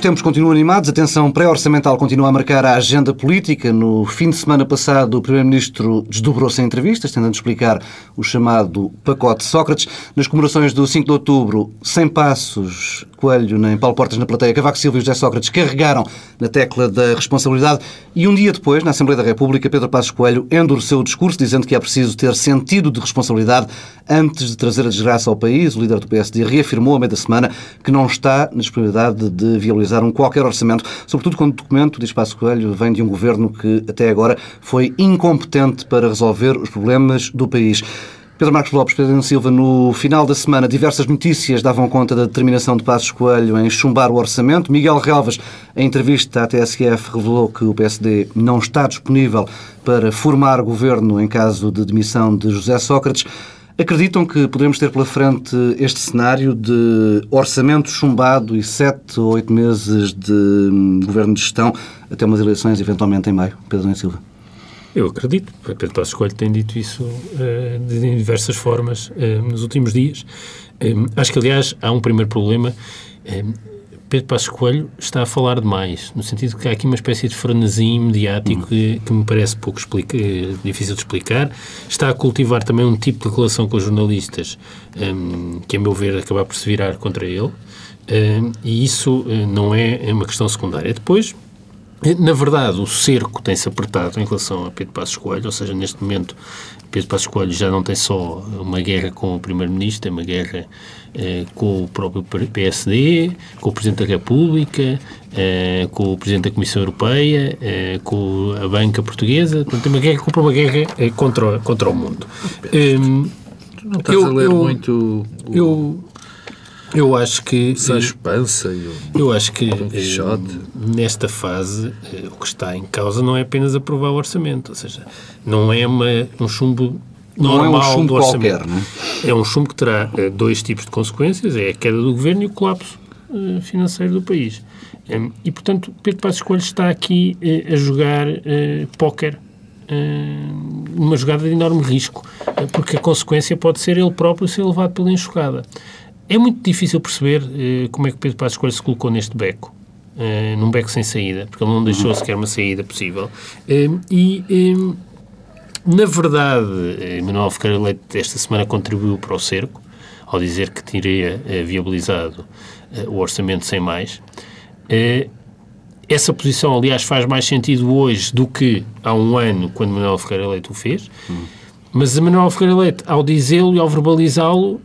[0.00, 3.70] Os tempos continuam animados, a tensão pré-orçamental continua a marcar a agenda política.
[3.70, 7.82] No fim de semana passado, o Primeiro-Ministro desdobrou-se em entrevistas, tentando explicar
[8.16, 9.86] o chamado pacote Sócrates.
[10.16, 14.78] Nas comemorações do 5 de outubro, sem passos, Coelho nem Paulo Portas na plateia, Cavaco
[14.78, 16.04] Silva e José Sócrates carregaram
[16.40, 17.80] na tecla da responsabilidade.
[18.16, 21.66] E um dia depois, na Assembleia da República, Pedro Passos Coelho endureceu o discurso, dizendo
[21.66, 23.66] que é preciso ter sentido de responsabilidade
[24.08, 25.76] antes de trazer a desgraça ao país.
[25.76, 27.50] O líder do PSD reafirmou, a meio da semana,
[27.84, 32.12] que não está na disponibilidade de viabilizar um qualquer orçamento, sobretudo quando o documento, diz
[32.12, 37.30] Passo Coelho, vem de um governo que até agora foi incompetente para resolver os problemas
[37.30, 37.82] do país.
[38.40, 42.74] Pedro Marcos Lopes, Pedro Silva, no final da semana, diversas notícias davam conta da determinação
[42.74, 44.72] de Passos Coelho em chumbar o orçamento.
[44.72, 45.38] Miguel Relvas,
[45.76, 49.46] em entrevista à TSF, revelou que o PSD não está disponível
[49.84, 53.26] para formar governo em caso de demissão de José Sócrates.
[53.76, 59.52] Acreditam que podemos ter pela frente este cenário de orçamento chumbado e sete ou oito
[59.52, 61.74] meses de hum, governo de gestão
[62.10, 63.52] até umas eleições, eventualmente em maio?
[63.68, 64.29] Pedro Silva.
[64.94, 65.52] Eu acredito.
[65.62, 70.26] Pedro Passos Coelho tem dito isso uh, de diversas formas uh, nos últimos dias.
[70.82, 72.74] Um, acho que, aliás, há um primeiro problema.
[73.24, 73.52] Um,
[74.08, 77.34] Pedro Passos Coelho está a falar demais, no sentido que há aqui uma espécie de
[77.36, 81.52] frenesim mediático que, que, me parece pouco explica, eh, difícil de explicar.
[81.88, 84.58] Está a cultivar também um tipo de relação com os jornalistas
[84.96, 87.52] um, que, a meu ver, acaba por se virar contra ele.
[88.64, 89.24] E isso
[89.54, 90.92] não é uma questão secundária.
[90.92, 91.32] Depois,
[92.18, 96.02] na verdade, o cerco tem-se apertado em relação a Pedro Passos Coelho, ou seja, neste
[96.02, 96.34] momento
[96.90, 100.66] Pedro Passos Coelho já não tem só uma guerra com o Primeiro-Ministro, é uma guerra
[101.14, 104.98] eh, com o próprio PSD, com o Presidente da República,
[105.32, 109.64] eh, com o Presidente da Comissão Europeia, eh, com a banca portuguesa.
[109.64, 112.26] Portanto, tem uma guerra, compra uma guerra eh, contra, contra o mundo.
[112.72, 113.30] Um,
[113.76, 115.26] tu não estás eu, a ler eu, muito...
[115.46, 115.54] O...
[115.54, 116.04] Eu,
[116.94, 117.76] eu acho que.
[117.76, 120.38] Sancho Pança e o Eu acho que eh,
[120.74, 124.74] nesta fase eh, o que está em causa não é apenas aprovar o orçamento, ou
[124.74, 125.06] seja,
[125.44, 126.06] não é uma,
[126.40, 127.00] um chumbo
[127.36, 128.58] normal não é um chumbo do orçamento.
[128.58, 129.30] Qualquer, não é?
[129.30, 132.42] é um chumbo que terá eh, dois tipos de consequências: é a queda do governo
[132.42, 132.98] e o colapso
[133.62, 134.60] financeiro do país.
[135.44, 137.36] E, portanto, Pedro Passos Coelho está aqui
[137.72, 138.26] a jogar
[138.98, 139.38] póquer
[140.96, 142.26] numa jogada de enorme risco,
[142.72, 145.62] porque a consequência pode ser ele próprio ser levado pela enxugada.
[146.30, 149.74] É muito difícil perceber uh, como é que Pedro Passos Coelho se colocou neste beco.
[150.16, 153.28] Uh, num beco sem saída, porque ele não deixou sequer uma saída possível.
[153.68, 154.76] Uh, e,
[155.84, 159.82] na verdade, Manuel Ferreira Leite esta semana contribuiu para o cerco,
[160.24, 162.44] ao dizer que teria viabilizado
[163.08, 164.22] o orçamento sem mais.
[166.08, 170.48] Essa posição, aliás, faz mais sentido hoje do que há um ano, quando Manuel Ferreira
[170.48, 171.10] Leite o fez.
[171.28, 171.44] Uhum.
[171.92, 174.80] Mas Manuel Ferreira Leite, ao dizê-lo e ao verbalizá-lo,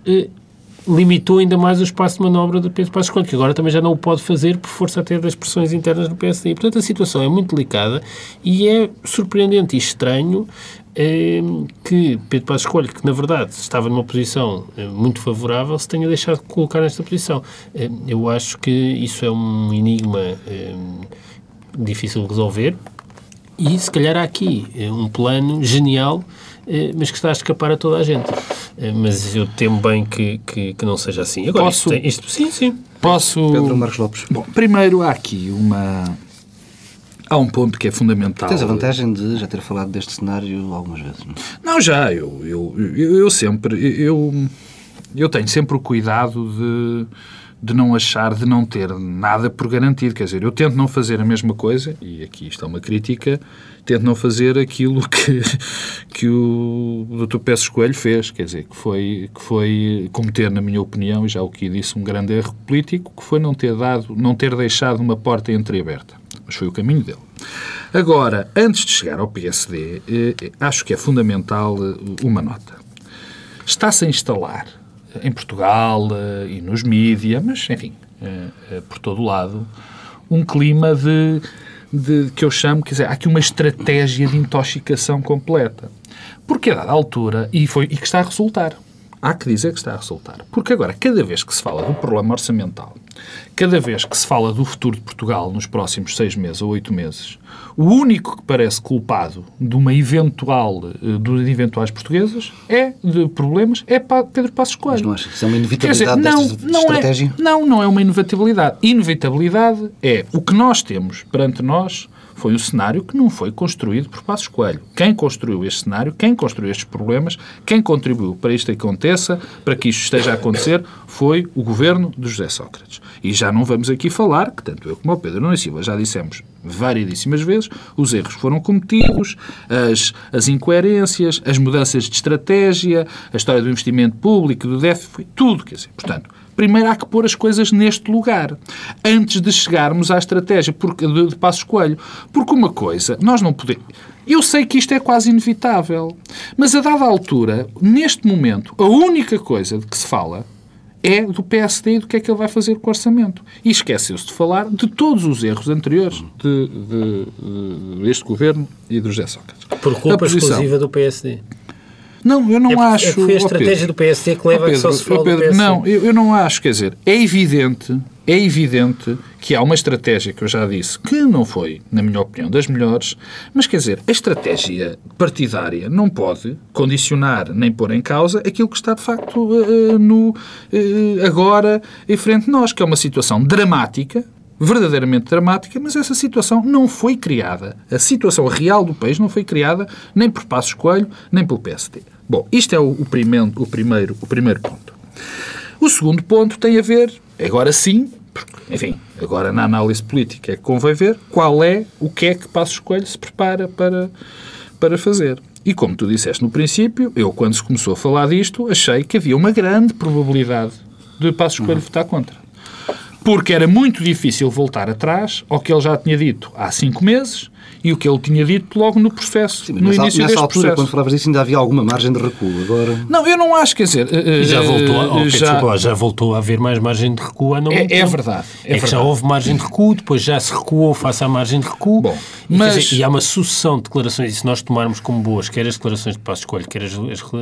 [0.88, 3.81] limitou ainda mais o espaço de manobra do Pedro Passos Coelho, que agora também já
[3.81, 6.53] não o pode fazer por força até das pressões internas do PSD.
[6.53, 8.01] Portanto, a situação é muito delicada
[8.44, 10.47] e é surpreendente e estranho
[10.96, 11.41] eh,
[11.84, 16.07] que Pedro Passos Coelho, que na verdade estava numa posição eh, muito favorável, se tenha
[16.07, 17.41] deixado de colocar nesta posição.
[17.73, 20.75] Eh, eu acho que isso é um enigma eh,
[21.78, 22.75] difícil de resolver
[23.57, 26.23] e se calhar há aqui eh, um plano genial
[26.96, 28.30] mas que está a escapar a toda a gente.
[28.78, 31.48] Eh, mas eu temo bem que, que, que não seja assim.
[31.48, 31.94] Agora, Posso...
[31.94, 32.78] Isto, isto, sim, sim.
[33.00, 33.52] Posso...
[33.52, 34.26] Pedro Marcos Lopes.
[34.30, 36.03] Bom, primeiro há aqui uma...
[37.30, 38.48] Há um ponto que é fundamental.
[38.48, 41.34] Tens a vantagem de já ter falado deste cenário algumas vezes, não?
[41.34, 41.36] É?
[41.64, 42.14] Não, já.
[42.14, 43.76] Eu, eu, eu, eu sempre...
[44.02, 44.47] Eu,
[45.16, 47.08] eu tenho sempre o cuidado de
[47.62, 50.14] de não achar, de não ter nada por garantido.
[50.14, 53.40] Quer dizer, eu tento não fazer a mesma coisa, e aqui está uma crítica,
[53.86, 55.42] tento não fazer aquilo que,
[56.14, 57.40] que o Dr.
[57.40, 61.42] Peço Coelho fez, quer dizer, que foi, que foi cometer, na minha opinião, e já
[61.42, 65.00] o que disse, um grande erro político, que foi não ter dado, não ter deixado
[65.00, 66.16] uma porta entreaberta.
[66.46, 67.18] Mas foi o caminho dele.
[67.91, 72.76] Agora, antes de chegar ao PSD, eh, acho que é fundamental eh, uma nota.
[73.66, 74.68] Está-se a instalar
[75.23, 79.67] em Portugal uh, e nos mídias, mas, enfim, uh, uh, por todo o lado,
[80.29, 81.41] um clima de,
[81.91, 85.91] de, que eu chamo, quer dizer, há aqui uma estratégia de intoxicação completa.
[86.47, 88.73] Porque a dada altura, e, foi, e que está a resultar,
[89.22, 90.46] há que dizer que está a resultar.
[90.52, 92.96] Porque agora, cada vez que se fala do problema orçamental,
[93.56, 96.94] cada vez que se fala do futuro de Portugal nos próximos seis meses ou oito
[96.94, 97.38] meses,
[97.78, 103.84] o único que parece culpado de uma eventual, eh, de eventuais portuguesas é de problemas
[103.88, 104.96] é Pedro Passos Coelho.
[104.96, 107.34] Mas não acha que isso é uma inevitabilidade dizer, não, não é, estratégia?
[107.38, 108.78] É, não, não é uma inevitabilidade.
[108.82, 114.09] Inevitabilidade é o que nós temos perante nós foi um cenário que não foi construído
[114.09, 114.82] por Passos Coelho.
[114.96, 119.90] Quem construiu este cenário, quem construiu estes problemas, quem contribuiu para isto aconteça, para que
[119.90, 123.02] isto esteja a acontecer, foi o governo de José Sócrates.
[123.23, 125.96] E já não vamos aqui falar, que tanto eu como o Pedro Nunes Silva já
[125.96, 129.35] dissemos variedíssimas vezes, os erros foram cometidos,
[129.70, 135.28] as, as incoerências, as mudanças de estratégia, a história do investimento público, do déficit, foi
[135.35, 138.57] tudo, quer dizer, portanto, primeiro há que pôr as coisas neste lugar,
[139.03, 141.97] antes de chegarmos à estratégia porque, de, de Passos Coelho.
[142.31, 143.84] Porque uma coisa, nós não podemos...
[144.28, 146.17] Eu sei que isto é quase inevitável,
[146.57, 150.46] mas a dada altura, neste momento, a única coisa de que se fala
[151.03, 153.43] é do PSD e do que é que ele vai fazer com o orçamento.
[153.63, 158.99] E esqueceu-se de falar de todos os erros anteriores de, de, de, deste governo e
[158.99, 159.66] do José Sócrates.
[159.81, 161.41] Por culpa exclusiva do PSD.
[162.26, 163.14] Não, eu não é, acho.
[163.14, 165.54] Foi a estratégia do PSD que leva Pedro, a que só se fala Pedro.
[165.56, 166.60] Não, eu, eu não acho.
[166.60, 167.96] Quer dizer, é evidente,
[168.26, 172.20] é evidente que há uma estratégia que eu já disse que não foi, na minha
[172.20, 173.16] opinião, das melhores,
[173.54, 178.76] mas quer dizer, a estratégia partidária não pode condicionar nem pôr em causa aquilo que
[178.76, 181.80] está de facto uh, no, uh, agora
[182.10, 184.26] em frente de nós, que é uma situação dramática,
[184.60, 187.78] verdadeiramente dramática, mas essa situação não foi criada.
[187.92, 192.15] A situação real do país não foi criada nem por Passos Coelho, nem pelo PSD.
[192.28, 194.94] Bom, isto é o, o, primeiro, o, primeiro, o primeiro ponto.
[195.80, 198.12] O segundo ponto tem a ver, agora sim,
[198.70, 202.48] enfim, agora na análise política é que convém ver qual é, o que é que
[202.48, 204.10] Passos Coelho se prepara para,
[204.80, 205.40] para fazer.
[205.64, 209.18] E como tu disseste no princípio, eu quando se começou a falar disto, achei que
[209.18, 210.74] havia uma grande probabilidade
[211.20, 211.86] de Passos Coelho uhum.
[211.86, 212.46] votar contra
[213.26, 217.50] porque era muito difícil voltar atrás ao que ele já tinha dito há cinco meses
[217.85, 220.41] e o que ele tinha dito logo no processo, Sim, no nessa, início nessa deste
[220.41, 220.76] altura, processo.
[220.76, 222.64] quando falavas disso, ainda havia alguma margem de recuo.
[222.64, 223.05] Agora...
[223.08, 224.08] Não, eu não acho, quer dizer...
[224.08, 227.72] Uh, já, voltou, oh, já, desculpa, já voltou a haver mais margem de recuo não
[227.72, 228.47] é, é verdade.
[228.64, 228.82] É, é verdade.
[228.82, 232.02] que já houve margem de recuo, depois já se recuou face à margem de recuo.
[232.02, 232.17] Bom,
[232.49, 232.73] e, mas...
[232.73, 235.76] Dizer, e há uma sucessão de declarações, e se nós tomarmos como boas, quer as
[235.76, 236.93] declarações de Passo Escolho, quer as,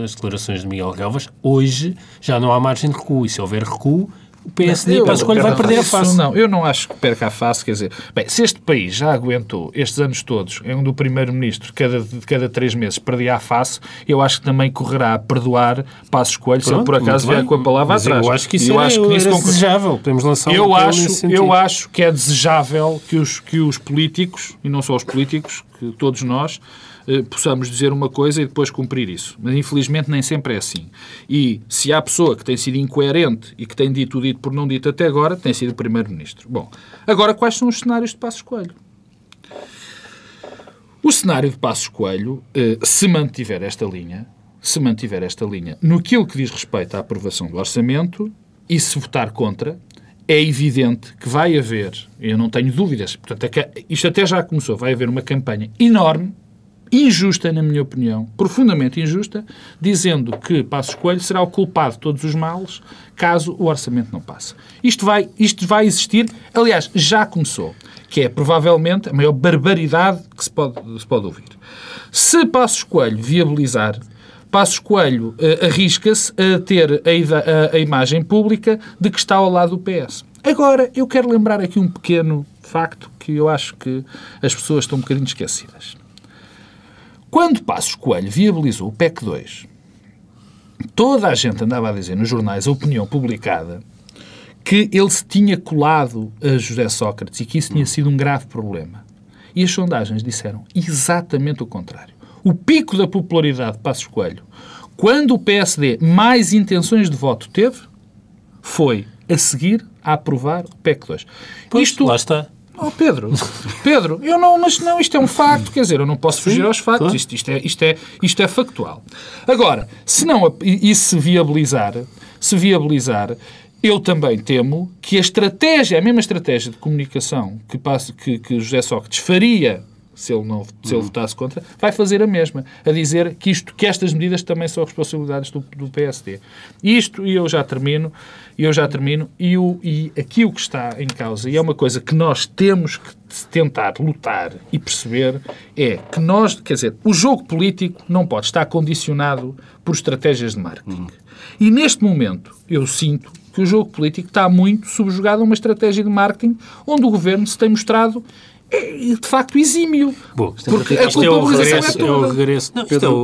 [0.03, 3.25] as declarações de Miguel Galvas, hoje já não há margem de recuo.
[3.25, 4.09] E se houver recuo,
[4.45, 6.17] o PSD para a escolha vai perder a face.
[6.17, 7.63] Não, eu não acho que perca a face.
[7.63, 11.71] Quer dizer, bem, se este país já aguentou estes anos todos em onde o Primeiro-Ministro,
[11.73, 15.85] cada, de cada três meses, perdia a face, eu acho que também correrá a perdoar
[16.11, 18.25] Passos Coelho se ele por acaso vier com a palavra Mas atrás.
[18.25, 19.97] Eu acho que isso eu era, acho que era desejável.
[19.97, 24.57] Podemos lançar eu um acho, Eu acho que é desejável que os, que os políticos,
[24.63, 26.59] e não só os políticos, que todos nós,
[27.29, 29.37] possamos dizer uma coisa e depois cumprir isso.
[29.41, 30.89] Mas infelizmente nem sempre é assim.
[31.29, 34.53] E se há pessoa que tem sido incoerente e que tem dito o dito por
[34.53, 36.47] não dito até agora, tem sido o Primeiro-Ministro.
[36.49, 36.69] Bom,
[37.05, 38.75] agora quais são os cenários de Passos Coelho?
[41.01, 44.25] O cenário de Passos Coelho, eh, se mantiver esta linha,
[44.61, 48.31] se mantiver esta linha, no que diz respeito à aprovação do orçamento
[48.69, 49.77] e se votar contra,
[50.25, 54.77] é evidente que vai haver, eu não tenho dúvidas, portanto, é isto até já começou,
[54.77, 56.33] vai haver uma campanha enorme
[56.93, 59.43] injusta, na minha opinião, profundamente injusta,
[59.81, 62.81] dizendo que Passos Coelho será o culpado de todos os males
[63.15, 64.55] caso o orçamento não passe.
[64.83, 67.75] Isto vai, isto vai existir, aliás, já começou,
[68.09, 71.45] que é provavelmente a maior barbaridade que se pode, se pode ouvir.
[72.11, 73.99] Se Passos Coelho viabilizar
[74.51, 79.49] Passos Coelho uh, arrisca-se a ter a, a, a, imagem pública de que está ao
[79.49, 80.23] lado do PS.
[80.43, 84.05] Agora, eu quero lembrar aqui um pequeno facto que eu acho que
[84.43, 85.97] as pessoas estão um bocadinho esquecidas.
[87.33, 89.65] Quando Passos Coelho viabilizou o PEC 2,
[90.93, 93.79] toda a gente andava a dizer nos jornais, a opinião publicada,
[94.63, 98.45] que ele se tinha colado a José Sócrates e que isso tinha sido um grave
[98.45, 99.03] problema.
[99.55, 102.13] E as sondagens disseram exatamente o contrário.
[102.43, 104.43] O pico da popularidade de Passos Coelho,
[104.95, 107.79] quando o PSD mais intenções de voto teve,
[108.61, 111.25] foi a seguir a aprovar o PEC 2.
[111.71, 112.47] Pois, Isto, lá está.
[112.77, 113.31] Oh, Pedro,
[113.83, 116.61] Pedro, eu não, mas não, isto é um facto, quer dizer, eu não posso fugir
[116.61, 117.15] Sim, aos factos, claro.
[117.15, 119.03] isto, isto, é, isto, é, isto é factual.
[119.47, 121.93] Agora, se não, e se viabilizar,
[122.39, 123.37] se viabilizar,
[123.83, 127.77] eu também temo que a estratégia, a mesma estratégia de comunicação que,
[128.13, 129.83] que, que José Sócrates faria
[130.15, 131.01] se ele, não, se ele uhum.
[131.01, 134.83] votasse contra, vai fazer a mesma, a dizer que, isto, que estas medidas também são
[134.83, 136.39] responsabilidades do, do PSD.
[136.83, 138.11] Isto, e eu já termino,
[138.57, 141.61] e eu já termino, e, o, e aqui o que está em causa, e é
[141.61, 143.13] uma coisa que nós temos que
[143.49, 145.41] tentar lutar e perceber,
[145.75, 150.59] é que nós, quer dizer, o jogo político não pode estar condicionado por estratégias de
[150.59, 151.01] marketing.
[151.01, 151.07] Uhum.
[151.59, 156.03] E neste momento, eu sinto que o jogo político está muito subjugado a uma estratégia
[156.03, 158.23] de marketing onde o governo se tem mostrado
[158.73, 160.13] é, de facto exímio.
[160.35, 161.07] Bom, porque a
[161.41, 162.71] culpabilização é, é, é o regresso.
[162.75, 163.23] Não, isto é o,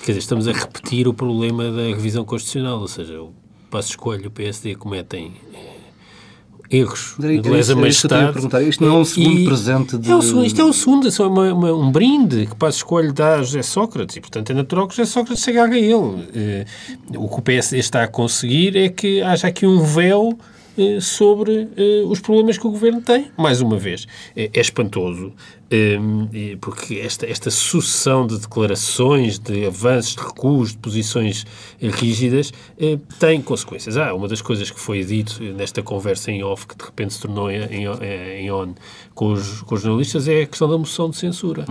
[0.00, 3.32] quer dizer, estamos a repetir o problema da revisão constitucional, ou seja, o
[3.70, 8.68] passo escolho o PSD cometem eh, erros de lesa majestade.
[8.68, 11.10] Isto não é um segundo presente de- É o segundo, isto é o segundo, é
[11.10, 14.54] só uma- uma- um brinde que Passos Coelho dá a José Sócrates e, portanto, é
[14.54, 16.28] natural que José Sócrates se agarre a ele.
[16.34, 16.64] Eh,
[17.16, 20.38] o que o PSD está a conseguir é que haja aqui um véu
[21.00, 24.06] sobre eh, os problemas que o Governo tem, mais uma vez.
[24.36, 25.32] É, é espantoso,
[25.70, 25.98] eh,
[26.32, 31.44] e- porque esta, esta sucessão de declarações, de avanços, de recuos, de posições
[31.80, 33.96] eh, rígidas, eh, tem consequências.
[33.96, 37.20] Ah, uma das coisas que foi dito nesta conversa em off, que de repente se
[37.20, 38.74] tornou em, em, on
[39.14, 41.64] com os, com os jornalistas, é a questão da moção de censura.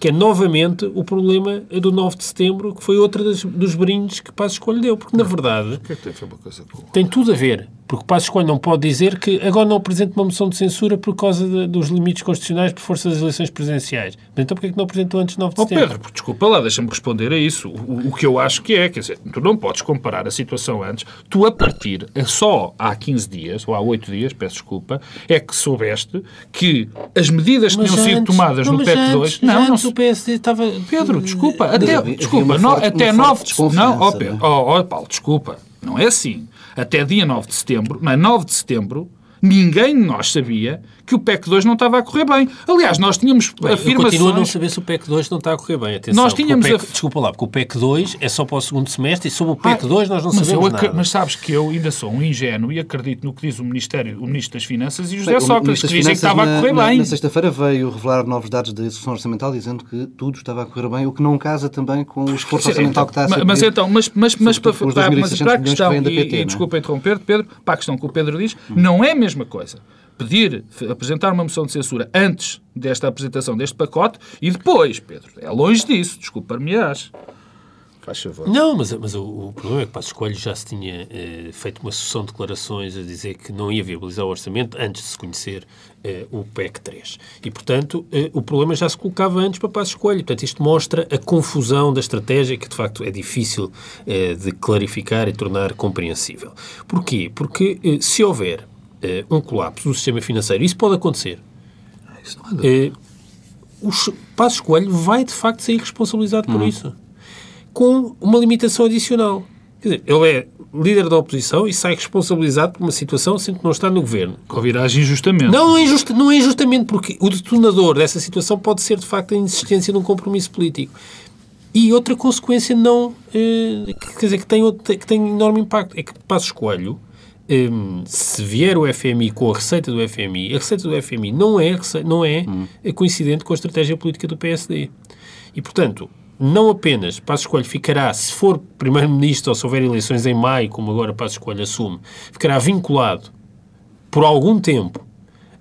[0.00, 4.20] Que é novamente o problema do 9 de setembro, que foi outro das- dos brindes
[4.20, 4.96] que Passos Coelho deu.
[4.96, 6.82] Porque, na verdade, O que é que tem a ver uma coisa com...
[6.92, 7.68] tem tudo a ver.
[7.88, 11.16] Porque Passos Coelho não pode dizer que agora não apresenta uma moção de censura por
[11.16, 14.14] causa de- dos limites constitucionais por força das eleições presidenciais.
[14.36, 15.88] Mas então porquê é que não apresentou antes de 9 de Ó setembro?
[15.96, 17.70] Pedro, desculpa lá, deixa-me responder a isso.
[17.70, 20.82] O, o que eu acho que é, quer dizer, tu não podes comparar a situação
[20.82, 21.06] antes.
[21.30, 25.56] Tu, a partir, só há 15 dias, ou há 8 dias, peço desculpa, é que
[25.56, 29.32] soubeste que as medidas que Mas tinham sido tomadas não, no PEC antes- 2...
[29.42, 30.70] já Não, não antes se- o PSD estava...
[30.90, 34.18] Pedro, desculpa, até, desculpa, uma no- forte- até uma 9 forte de Não, ó desconfiança,
[34.18, 36.46] Pedro, ó ó, Paulo, desculpa, não é assim.
[36.78, 38.16] Até dia 9 de setembro, é?
[38.16, 39.10] 9 de setembro,
[39.42, 42.48] ninguém de nós sabia que o PEC 2 não estava a correr bem.
[42.68, 44.04] Aliás, nós tínhamos Bem, eu afirmações...
[44.12, 45.96] continuo a não saber se o PEC 2 não está a correr bem.
[45.96, 48.60] Atenção, Nós tínhamos PEC, a- Desculpa lá, porque o PEC 2 é só para o
[48.60, 50.98] segundo semestre e sobre o PEC Ah, 2 nós não mas sabemos eu acre- nada.
[50.98, 54.18] Mas sabes que eu ainda sou um ingênuo e acredito no que diz o Ministério,
[54.22, 56.72] o Ministro das Finanças e o José Bem, Sócrates, que dizem que estava a correr
[56.74, 56.98] na, na- bem.
[56.98, 60.88] Na sexta-feira veio revelar novos dados da execução orçamental dizendo que tudo estava a correr
[60.90, 63.38] bem, o que não casa também com o esforço orçamental então, que está a ser
[63.38, 66.02] ma- mas então, mas, mas, mas, para, para, 2.600 mas para a que questão, vêm
[66.02, 66.44] da e, PT, e é?
[66.44, 69.78] desculpa interromper, Pedro, para a questão que o Pedro diz, não é a mesma coisa
[70.18, 75.30] pedir, apresentar uma moção de censura antes desta apresentação deste pacote e depois, Pedro.
[75.38, 77.10] É longe disso, desculpa-me-ás.
[78.08, 78.48] Faz favor.
[78.48, 81.82] Não, mas, mas o, o problema é que Passos Coelho já se tinha eh, feito
[81.82, 85.18] uma sucessão de declarações a dizer que não ia viabilizar o orçamento antes de se
[85.18, 85.66] conhecer
[86.02, 87.18] eh, o PEC 3.
[87.44, 90.20] E, portanto, eh, o problema já se colocava antes para Passos Coelho.
[90.20, 93.70] Portanto, isto mostra a confusão da estratégia que, de facto, é difícil
[94.06, 96.52] eh, de clarificar e tornar compreensível.
[96.86, 97.30] Porquê?
[97.34, 98.66] Porque eh, se houver
[99.02, 101.38] eh, um colapso do sistema financeiro, isso pode acontecer.
[102.62, 102.90] Eh,
[103.80, 106.94] o Ch- Passos Coelho vai, de facto, ser responsabilizado por isso
[107.72, 109.44] com uma limitação adicional.
[109.80, 113.64] Quer dizer, ele é líder da oposição e sai responsabilizado por uma situação sendo que
[113.64, 114.36] não está no governo.
[114.48, 115.44] Ou viragem injustamente.
[115.52, 119.06] Não, não é, injusta- não é injustamente, porque o detonador dessa situação pode ser, de
[119.06, 120.92] facto, a insistência de um compromisso político.
[121.72, 123.14] E outra consequência não...
[123.32, 125.96] eh, que- quer dizer, que tem, que tem enorme impacto.
[125.96, 126.98] É que Passos Coelho,
[127.48, 127.68] eh,
[128.04, 131.76] se vier o FMI com a receita do FMI, a receita do FMI não é,
[132.04, 132.44] não é
[132.94, 134.90] coincidente com a estratégia política do PSD.
[135.54, 140.34] E, portanto, não apenas Passos Coelho ficará, se for Primeiro-Ministro ou se houver eleições em
[140.34, 141.98] maio, como agora Passos Coelho assume,
[142.30, 143.30] ficará vinculado
[144.10, 145.04] por algum tempo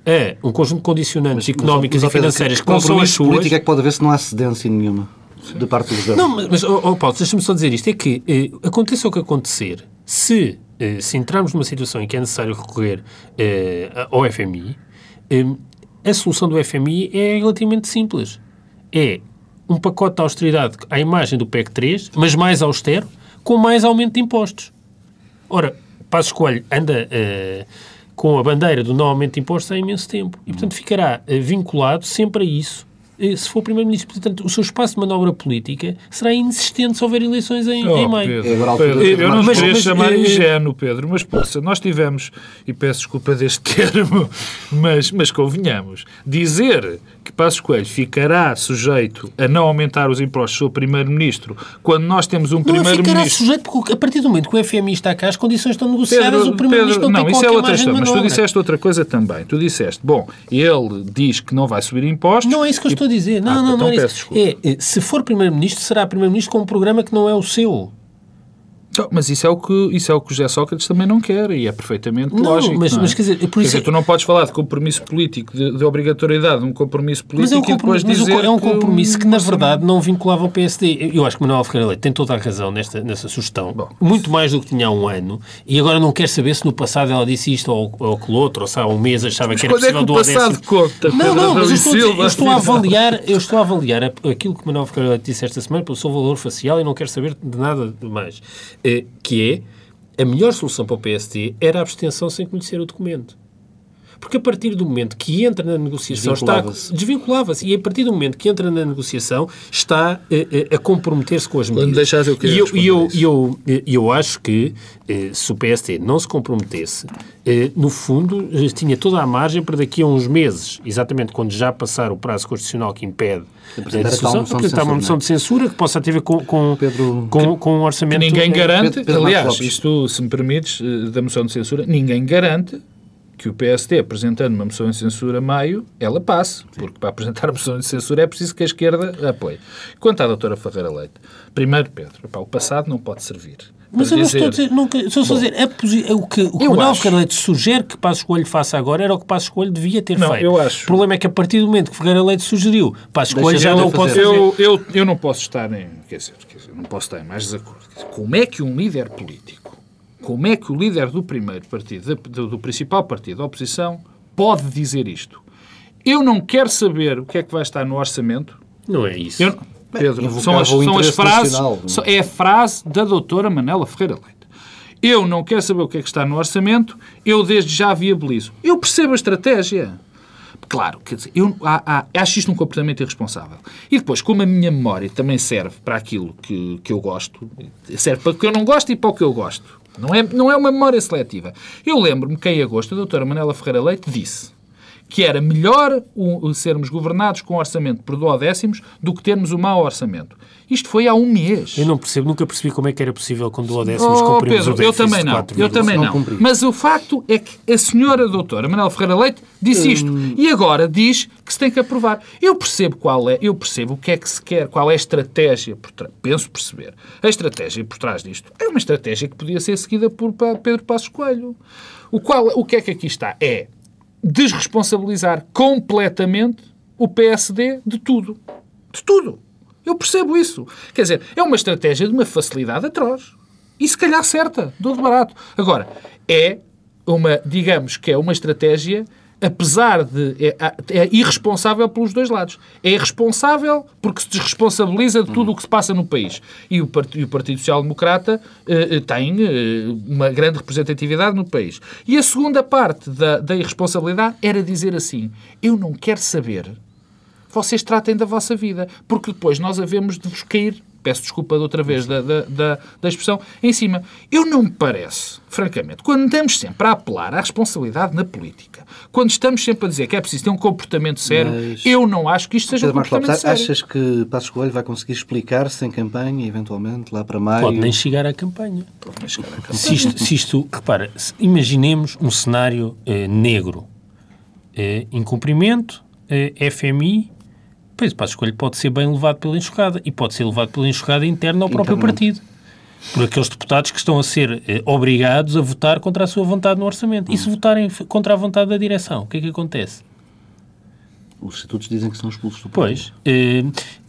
[0.06, 3.30] a um conjunto de condicionantes económicas Mas, e financeiras que que não são as suas.
[3.30, 5.10] político é que pode haver se não há cedência nenhuma
[5.56, 6.16] da parte do governo?
[6.16, 9.12] Não, mas, mas oh, oh, Paulo, deixa-me só dizer isto: é que eh, aconteça o
[9.12, 10.60] que acontecer, se,
[11.00, 13.04] se entrarmos numa situação em que é necessário recorrer
[13.38, 14.78] eh, ao FMI,
[15.30, 15.46] eh,
[16.04, 18.40] a solução do FMI é relativamente simples.
[18.92, 19.20] É
[19.68, 23.08] um pacote de austeridade à imagem do PEC 3, mas mais austero,
[23.44, 24.72] com mais aumento de impostos.
[25.50, 25.76] Ora,
[26.10, 27.66] Passos Coelho anda eh,
[28.16, 30.40] com a bandeira do não aumento de impostos há imenso tempo.
[30.46, 32.87] E, portanto, ficará eh, vinculado sempre a isso eh,
[33.36, 34.14] se for Primeiro-Ministro.
[34.14, 38.08] Portanto, o seu espaço de manobra política será inexistente se houver eleições em, Oh, em
[38.08, 38.44] maio.
[38.44, 41.80] Pedro, É Pedro, eu não Mas- queria mas, chamar eh, ingênuo, Pedro, mas poxa, nós
[41.80, 42.32] tivemos,
[42.68, 44.30] e peço desculpa deste termo,
[44.72, 50.70] mas, mas convenhamos, dizer que Passos Coelho ficará sujeito a não aumentar os impostos sobre
[50.70, 53.46] o Primeiro-Ministro quando nós temos um Não ficará Primeiro-Ministro...
[53.46, 56.42] sujeito, porque a partir do momento que o FMI está cá, as condições estão negociadas,
[56.42, 59.04] Pedro, o Primeiro-Ministro não, não, tem isso é outra questão, mas tu disseste outra coisa
[59.04, 59.44] também.
[59.46, 62.52] Tu disseste, bom, ele diz que não vai subir impostos...
[62.52, 63.42] Não é isso que eu e- estou a dizer.
[63.42, 64.30] Não, Ah, não, então não é isso.
[64.34, 67.92] É, é, se for Primeiro-Ministro, será Primeiro-Ministro com um programa que não é o seu.
[68.98, 71.20] Então, Mas isso é, o que, isso é o que o José Sócrates também não
[71.22, 72.78] quer e é perfeitamente Não, lógico.
[72.80, 73.02] mas- não é?
[73.04, 75.56] mas quer dizer, por Quer isso dizer, é- tu não podes falar de compromisso político,
[75.56, 78.50] de, de obrigatoriedade de um compromisso Mas é um político e depois compromisso, dizer é
[78.50, 81.12] um que compromisso que, na orçamento- verdade, não vinculava o PSD.
[81.14, 83.74] Eu acho que Manuel Ferreira Leite tem toda a razão nesta, nessa sugestão.
[83.74, 83.90] Bom.
[84.00, 85.40] muito mais do que tinha há um ano.
[85.66, 88.64] E agora não quer saber se no passado ela disse isto ou, ou aquele outro,
[88.64, 90.66] ou se há um mês achava que era quando é que possível o do passado
[90.66, 91.10] conta?
[91.10, 92.24] Não, não, mas eu estou, Silva?
[92.24, 95.60] eu estou a avaliar, eu estou a avaliar aquilo que Manuel Ferreira Leite disse esta
[95.62, 98.42] semana pelo seu valor facial e não quero saber de nada de mais.
[98.88, 99.64] Eh, que
[100.18, 103.38] é, a melhor solução para o PSD era a abstenção sem conhecer o documento.
[104.20, 106.94] Porque a partir do momento que entra na negociação está Desvinculava-se.
[106.94, 111.48] desvinculava-se e a partir do momento que entra na negociação está eh, eh, a comprometer-se
[111.48, 112.12] com as medidas.
[112.14, 113.18] eu queria e eu, e eu, isso.
[113.18, 114.74] e eu, eh, eu acho que
[115.32, 117.08] se o PSD não se comprometesse,
[117.76, 122.12] no fundo tinha toda a margem para daqui a uns meses, exatamente quando já passar
[122.12, 123.44] o prazo constitucional que impede
[123.78, 125.20] Apresentar a a discussão, moção de apresentar uma moção é?
[125.20, 128.20] de censura que possa ter a ver com, com, Pedro- com, com um Que orçamento...
[128.20, 130.82] ninguém eh, garante, Pedro- Pedro aliás, isto, se me permites,
[131.12, 132.82] da moção de censura, ninguém garante
[133.38, 136.64] que o PSD, apresentando uma moção de censura a maio, ela passe.
[136.76, 139.60] Porque para apresentar a moção de censura é preciso que a esquerda apoie.
[140.00, 141.14] Quanto à doutora Ferreira Leite,
[141.54, 143.58] primeiro, Pedro, o passado não pode servir.
[143.90, 146.42] Mas eu não estou a dizer, nunca, estou só a dizer, a posi- o que,
[146.42, 149.72] o Manuel Ferreira Leite sugere que Passos Coelho faça agora era o que Passos Coelho
[149.72, 150.44] devia ter Não, feito.
[150.44, 153.34] eu acho- O problema é que a partir do momento que Ferreira Leite sugeriu, Passos
[153.34, 154.26] Deixa Coelho já não pode fazer.
[154.26, 155.88] Eu, eu, eu não posso estar em.
[156.10, 157.80] Quer dizer, quer dizer, não posso estar em mais desacordo.
[157.96, 159.67] Dizer, como é que um líder político,
[160.28, 164.02] como é que o líder do primeiro partido, do, do principal partido da oposição,
[164.36, 165.42] pode dizer isto?
[166.04, 168.58] Eu não quero saber o que é que vai estar no orçamento.
[168.86, 169.42] Não é isso.
[169.42, 169.58] Eu,
[169.90, 171.52] Pedro, invocava são as, o são as frases.
[171.54, 171.80] nacional.
[171.88, 174.36] são- É a frase da doutora Manela Ferreira Leite.
[175.02, 178.52] Eu não quero saber o que é que está no orçamento, eu desde já viabilizo.
[178.62, 179.94] Eu percebo a estratégia.
[180.68, 183.58] Claro, quer dizer, eu há- há- acho isto um comportamento irresponsável.
[183.90, 187.50] E depois, como a minha memória também serve para aquilo que, que eu gosto,
[187.96, 189.80] serve para o que eu não gosto e para o que eu gosto.
[189.98, 191.54] Não é, não é uma memória seletiva.
[191.86, 194.57] Eu lembro-me que em agosto a doutora Manela Ferreira Leite disse
[195.10, 199.58] que era melhor o- o sermos governados com orçamento por duodécimos do que termos um
[199.58, 200.36] mau orçamento.
[200.70, 201.78] Isto foi há um mês.
[201.78, 204.72] Eu não percebo, nunca percebi como é que era possível com duodécimos Oh, cumprirmos Pedro,
[204.72, 205.34] o eu déficit também de não.
[205.34, 206.12] 4, Eu também não não.
[206.12, 206.38] cumpri.
[206.42, 210.88] Mas o facto é que a senhora doutora Manuel Ferreira Leite disse isto e agora
[210.90, 212.22] diz que se tem que aprovar.
[212.42, 214.96] Eu percebo qual é, eu percebo o que é que se quer, qual é a
[214.98, 216.12] estratégia por trás.
[216.22, 216.94] Penso perceber.
[217.24, 221.08] A estratégia por trás disto é uma estratégia que podia ser seguida por Pedro Passos
[221.08, 221.56] Coelho.
[222.12, 223.36] O, qual, o que é que aqui está?
[223.40, 223.68] É
[224.28, 226.64] desresponsabilizar completamente
[226.98, 228.38] o PSD de tudo.
[228.92, 229.40] De tudo.
[229.86, 230.68] Eu percebo isso.
[230.94, 233.34] Quer dizer, é uma estratégia de uma facilidade atroz.
[233.80, 235.34] E se calhar certa, de barato.
[235.56, 235.88] Agora,
[236.28, 236.58] é
[237.06, 239.06] uma, digamos que é uma estratégia,
[239.42, 240.36] apesar de.
[240.40, 240.56] É,
[240.90, 242.58] é irresponsável pelos dois lados.
[242.84, 246.42] É irresponsável porque se desresponsabiliza de tudo o que se passa no país.
[246.70, 251.36] E o, part- e o Partido Social Democrata eh, eh, tem eh, uma grande representatividade
[251.36, 251.80] no país.
[252.08, 256.72] E a segunda parte da, da irresponsabilidade era dizer assim: eu não quero saber
[257.50, 261.62] vocês tratem da vossa vida, porque depois nós havemos de vos cair, peço desculpa de
[261.62, 264.04] outra vez da, da, da, da expressão, em cima.
[264.30, 269.30] Eu não me parece, francamente, quando estamos sempre a apelar à responsabilidade na política, quando
[269.30, 272.50] estamos sempre a dizer que é preciso ter um comportamento sério, Mas- eu não acho
[272.50, 273.64] que isto seja um Pedro Marcos comportamento Lopes, sério.
[273.74, 277.62] achas que Passos Coelho vai conseguir explicar-se em campanha, eventualmente, lá para maio?
[277.68, 278.86] Pode nem chegar à campanha.
[279.22, 283.86] Mas, cara, Se isto, se isto repara, se- imaginemos um cenário eh, negro.
[284.76, 287.32] Eh, incumprimento, eh, FMI,
[287.98, 290.88] pois o Passos Coelho pode ser bem levado pela enxurrada e pode ser levado pela
[290.88, 292.40] enxurrada interna ao próprio partido.
[293.14, 296.80] Por aqueles deputados que estão a ser eh, obrigados a votar contra a sua vontade
[296.80, 297.32] no orçamento.
[297.32, 300.04] E se votarem f- contra a vontade da direção, o que é que acontece?
[301.40, 303.14] Os estatutos dizem que são expulsos do Pois.
[303.26, 303.64] eh,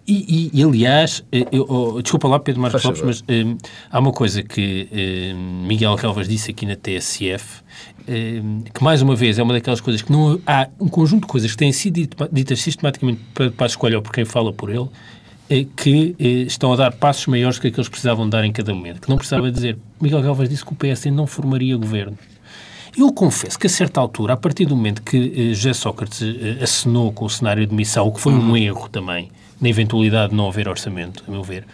[0.09, 3.45] e, e- e, aliás, eh, eu- oh, desculpa lá, Pedro Marcos Lopes, mas eh,
[3.91, 7.63] há uma coisa que eh, Miguel Relvas disse aqui na TSF,
[8.09, 8.41] eh,
[8.73, 11.51] que mais uma vez é uma daquelas coisas que não há um conjunto de coisas
[11.51, 14.89] que têm sido ditas sistematicamente para, para a escolha ou por quem fala por ele,
[15.77, 19.01] que eh, estão a dar passos maiores que aqueles que precisavam dar em cada momento.
[19.03, 19.79] Que não precisava dizer.
[20.01, 22.19] Miguel Relvas disse que o PSD não formaria governo.
[22.97, 26.63] Eu confesso que a certa altura, a partir do momento que eh, José Sócrates eh,
[26.63, 30.37] assinou com o cenário de missão, o que foi um erro também, na eventualidade de
[30.37, 31.65] não haver orçamento, a meu ver,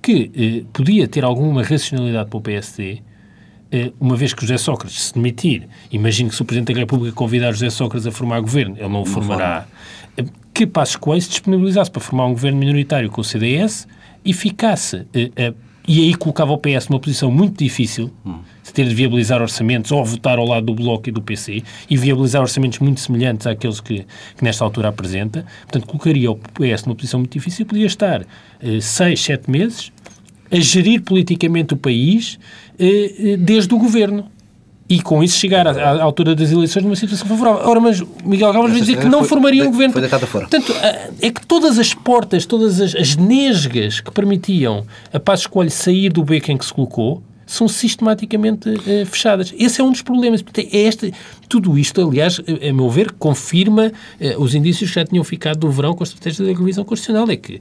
[0.00, 3.02] que eh, podia ter alguma racionalidade para o PSD,
[3.70, 7.14] eh, uma vez que José Sócrates se demitir, imagino que se o Presidente da República
[7.14, 9.66] convidar José Sócrates a formar governo, ele não o formará,
[10.16, 13.86] eh, que Passos Coelho se disponibilizasse para formar um governo minoritário com o CDS
[14.24, 15.54] e ficasse, eh, eh,
[15.88, 18.10] e aí colocava o PS numa posição muito difícil,
[18.62, 21.96] de ter de viabilizar orçamentos ou votar ao lado do Bloco e do PC, e
[21.96, 24.04] viabilizar orçamentos muito semelhantes àqueles que,
[24.36, 25.46] que nesta altura apresenta.
[25.62, 28.20] Portanto, colocaria o PS numa posição muito difícil e podia estar
[28.60, 29.90] eh, seis, sete meses
[30.50, 32.38] a gerir politicamente o país
[32.78, 34.30] eh, eh, desde o governo.
[34.88, 37.60] E com isso chegar à, à altura das eleições numa situação favorável.
[37.68, 39.92] Ora, mas Miguel Galvas vai dizer que não foi- formaria um governo.
[39.92, 40.48] foi deitada fora.
[40.48, 40.74] Portanto,
[41.20, 46.10] é que todas as portas, todas as, as nesgas que permitiam a Passos Coelho sair
[46.10, 49.54] do beco em que se colocou são sistematicamente eh, fechadas.
[49.58, 50.44] Esse é um dos problemas.
[50.70, 51.14] É este,
[51.48, 55.60] tudo isto, aliás, a, a meu ver, confirma eh, os indícios que já tinham ficado
[55.60, 57.26] do verão com a estratégia da revisão constitucional.
[57.30, 57.58] É que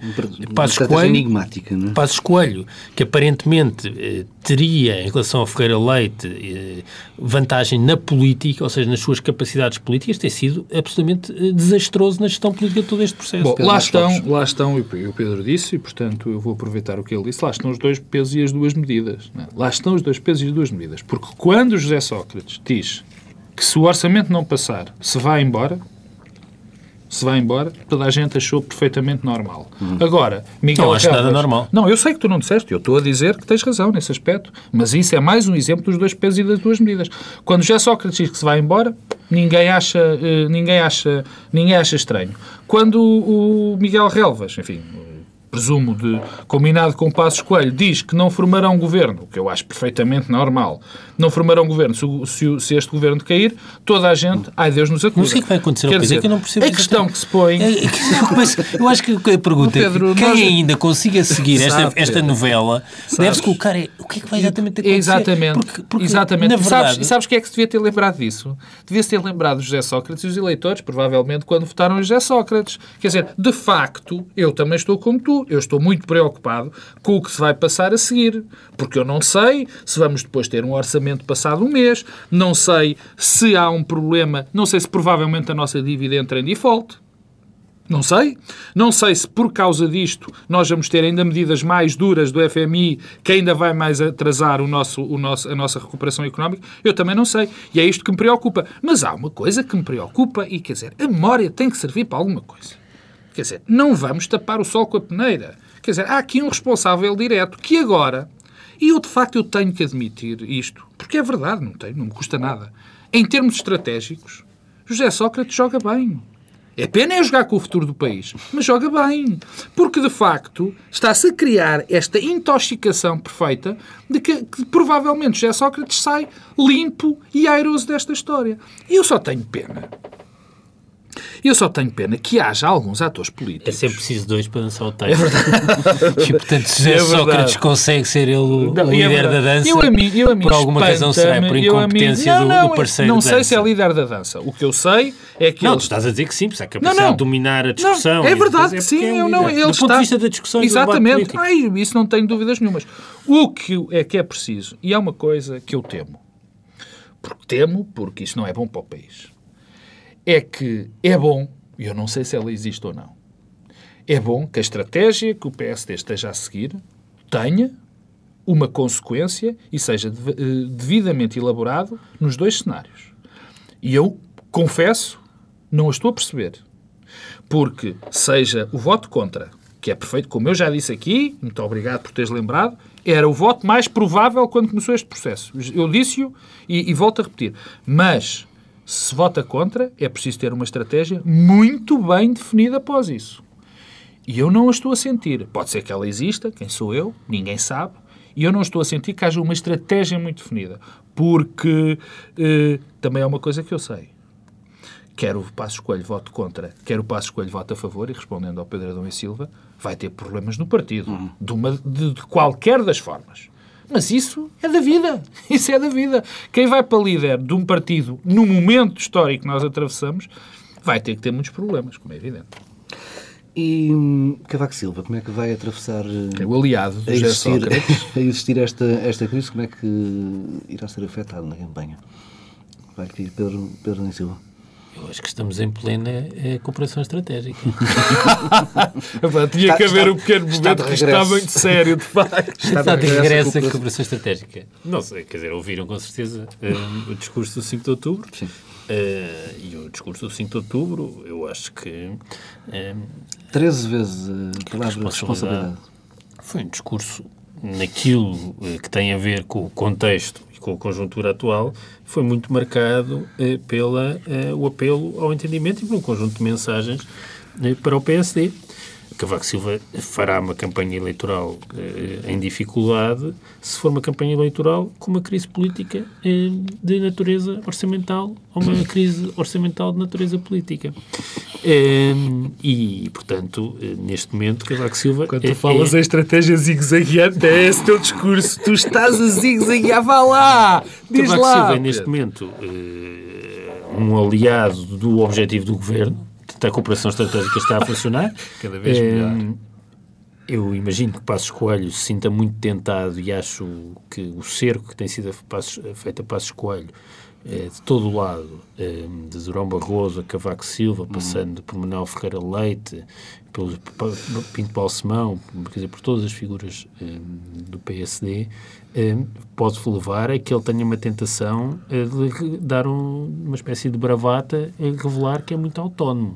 [0.54, 1.94] Passos Coelho enigmática, não é?
[1.94, 2.66] Passos Coelho,
[2.98, 6.84] que aparentemente eh, teria, em relação ao Ferreira Leite, eh,
[7.20, 12.30] vantagem na política, ou seja, nas suas capacidades políticas, tem sido absolutamente eh, desastroso na
[12.30, 13.44] gestão política de todo este processo.
[13.44, 17.04] Bom, lá estão, lá estão, e o Pedro disse, e portanto eu vou aproveitar o
[17.04, 19.30] que ele disse, lá estão os dois pesos e as duas medidas.
[19.38, 19.48] É?
[19.54, 21.02] Lá estão os dois pesos e as duas medidas.
[21.02, 23.04] Porque quando José Sócrates diz
[23.54, 25.78] que se o orçamento não passar, se vai embora,
[27.10, 29.70] se vai embora, toda a gente achou perfeitamente normal.
[29.82, 29.98] Hum.
[30.00, 31.68] Agora, Miguel Não acho nada normal.
[31.72, 34.12] Não, eu sei que tu não disseste, eu estou a dizer que tens razão nesse
[34.12, 37.10] aspecto, mas isso é mais um exemplo dos dois pesos e das duas medidas.
[37.46, 38.96] Quando já Sócrates diz que se vai embora,
[39.30, 42.32] ninguém acha, uh, ninguém acha, ninguém acha estranho.
[42.68, 44.82] Quando o, o Miguel Relvas, enfim,
[45.58, 49.50] presumo, de combinado com o Passos Coelho, diz que não formarão governo, o que eu
[49.50, 50.80] acho perfeitamente normal,
[51.18, 55.22] não formarão governo se, se, este governo cair, toda a gente, ai Deus nos acuda.
[55.22, 55.90] Mas o que é que vai acontecer?
[55.90, 57.62] Quer dizer, que eu não percebo a questão que se põe...
[57.62, 57.90] É, é,
[58.80, 60.40] eu acho que a pergunta Pedro, é quem nós...
[60.40, 62.84] ainda consiga seguir esta, esta novela
[63.18, 64.98] deve-se colocar é, o que é que vai exatamente acontecer?
[64.98, 65.66] Exatamente.
[65.66, 66.50] Porque, porque, exatamente.
[66.52, 66.90] Na verdade...
[66.94, 68.56] sabes, sabes que é que se devia ter lembrado disso?
[68.86, 72.78] Devia-se ter lembrado José Sócrates e os eleitores, provavelmente, quando votaram José Sócrates.
[73.00, 77.22] Quer dizer, de facto, eu também estou como tu eu estou muito preocupado com o
[77.22, 78.44] que se vai passar a seguir,
[78.76, 82.98] porque eu não sei se vamos depois ter um orçamento passado um mês, não sei
[83.16, 87.00] se há um problema, não sei se provavelmente a nossa dívida entra em default.
[87.90, 88.38] Não sei.
[88.76, 93.00] Não sei se por causa disto nós vamos ter ainda medidas mais duras do FMI
[93.24, 96.62] que ainda vai mais atrasar o nosso, o nosso, a nossa recuperação económica.
[96.84, 97.48] Eu também não sei.
[97.74, 98.66] E é isto que me preocupa.
[98.82, 102.06] Mas há uma coisa que me preocupa e, quer dizer, a memória tem que servir
[102.06, 102.76] para alguma coisa.
[103.38, 105.60] Quer dizer, não vamos tapar o sol com a peneira.
[105.84, 108.28] Quer dizer, há aqui um responsável direto que agora,
[108.82, 112.06] e eu de facto eu tenho que admitir isto, porque é verdade, não, tem, não
[112.06, 112.74] me custa nada.
[113.14, 114.44] Em termos estratégicos,
[114.88, 116.20] José Sócrates joga bem.
[116.76, 119.40] É pena é jogar com o futuro do país, mas joga bem.
[119.76, 123.78] Porque, de facto, está-se a criar esta intoxicação perfeita
[124.10, 128.58] de que, que, provavelmente José Sócrates sai limpo e airoso desta história.
[128.90, 129.88] E eu só tenho pena
[131.44, 133.70] eu só tenho pena que haja alguns atores políticos.
[133.70, 135.14] É sempre preciso dois para dançar o tango.
[135.14, 136.24] É verdade.
[136.30, 139.70] e, portanto, se é Sócrates consegue ser ele o não, é líder é da dança,
[139.70, 142.76] eu a mim, eu a mim por alguma razão será por incompetência não, do, do
[142.76, 144.40] parceiro Não sei se é líder da dança.
[144.40, 145.64] O que eu sei é que.
[145.64, 145.80] Não, ele...
[145.80, 147.12] tu estás a dizer que sim, porque há capacidade não, não.
[147.12, 148.24] de dominar a discussão.
[148.24, 149.04] Não, é verdade que sim.
[149.04, 149.82] É eu não, ele do está...
[149.82, 151.38] ponto de vista da discussão Exatamente.
[151.38, 152.86] Ai, isso não tenho dúvidas nenhumas.
[153.26, 156.20] O que é que é preciso, e é uma coisa que eu temo,
[157.22, 159.32] porque temo, porque isso não é bom para o país,
[160.28, 161.48] é que é bom
[161.80, 163.16] e eu não sei se ela existe ou não.
[164.06, 166.76] É bom que a estratégia que o PSD esteja a seguir
[167.32, 167.72] tenha
[168.46, 170.34] uma consequência e seja eh,
[170.70, 173.14] devidamente elaborado nos dois cenários.
[173.82, 174.20] E eu
[174.52, 175.18] confesso,
[175.72, 176.54] não a estou a perceber.
[177.48, 182.02] Porque seja o voto contra, que é perfeito, como eu já disse aqui, muito obrigado
[182.02, 185.54] por teres lembrado, era o voto mais provável quando começou este processo.
[185.74, 186.34] Eu disse-o
[186.68, 187.54] e, e volto a repetir.
[187.86, 188.46] Mas
[188.88, 193.44] se vota contra, é preciso ter uma estratégia muito bem definida após isso.
[194.26, 195.46] E eu não a estou a sentir.
[195.48, 197.96] Pode ser que ela exista, quem sou eu, ninguém sabe.
[198.34, 200.80] E eu não estou a sentir que haja uma estratégia muito definida.
[201.14, 202.00] Porque
[202.40, 204.10] eh, também é uma coisa que eu sei.
[205.18, 208.60] Quer o Passo Escolho vote contra, quer o Passo Escolho vote a favor, e respondendo
[208.60, 211.12] ao Pedro Adão e Silva, vai ter problemas no partido.
[211.12, 211.30] Uhum.
[211.42, 213.50] De, uma, de, de qualquer das formas.
[213.90, 215.24] Mas isso é da vida.
[215.50, 216.24] Isso é da vida.
[216.52, 220.28] Quem vai para líder de um partido no momento histórico que nós atravessamos
[220.84, 222.48] vai ter que ter muitos problemas, como é evidente.
[223.56, 226.06] E hum, Cavaco Silva, como é que vai atravessar
[226.40, 227.62] é o aliado a existir,
[228.16, 229.50] a existir esta, esta crise?
[229.50, 231.98] Como é que irá ser afetado na campanha?
[232.96, 234.38] Vai pedir Pedro, Pedro Silva.
[235.00, 237.60] Eu acho que estamos em plena é, cooperação estratégica.
[239.52, 242.66] Tinha está, que haver está, um pequeno momento que está muito sério, de facto.
[242.66, 244.66] Está, está de regresso a cooperação estratégica.
[244.84, 248.28] Não sei, quer dizer, ouviram com certeza um, o discurso do 5 de outubro.
[248.34, 248.46] Sim.
[248.46, 248.50] Uh,
[249.60, 252.12] e o discurso do 5 de outubro, eu acho que.
[252.68, 253.04] Um,
[253.52, 255.06] 13 vezes a palavra responsabilidade.
[255.06, 255.78] responsabilidade.
[256.42, 257.26] Foi um discurso
[257.62, 263.28] naquilo que tem a ver com o contexto com a conjuntura atual, foi muito marcado
[263.40, 267.08] eh, pela eh, apelo ao entendimento e por um conjunto de mensagens
[267.64, 268.52] eh, para o PSD.
[269.18, 275.12] Cavaco Silva fará uma campanha eleitoral eh, em dificuldade se for uma campanha eleitoral com
[275.12, 276.50] uma crise política eh,
[276.84, 280.94] de natureza orçamental ou uma crise orçamental de natureza política.
[281.64, 282.14] Eh,
[282.64, 285.28] e, portanto, eh, neste momento, Cavaco Silva...
[285.28, 285.98] Quando tu é, falas é...
[285.98, 288.60] em estratégia zigue-zagueante, é esse teu discurso.
[288.62, 290.84] tu estás a zigue-zaguear, vá lá!
[291.10, 291.54] Diz Cavaco lá!
[291.54, 296.27] Silva é, neste momento, eh, um aliado do objetivo do governo,
[296.66, 298.34] a cooperação estratégica está a funcionar.
[298.62, 299.56] Cada vez melhor.
[300.48, 304.96] Eu imagino que Passos Coelho se sinta muito tentado e acho que o cerco que
[304.96, 305.32] tem sido
[305.94, 306.88] feito a Passos Coelho
[307.48, 312.40] de todo o lado, eh, de Durão Barroso a Cavaco Silva, passando por Manuel Ferreira
[312.44, 313.06] Leite,
[313.54, 313.78] pelo
[314.54, 317.20] Pinto Balsemão, quer dizer, por todas as figuras eh,
[317.70, 318.50] do PSD,
[319.56, 324.84] pode levar a que ele tenha uma tentação de dar uma espécie de bravata a
[324.84, 326.36] revelar que é muito autónomo.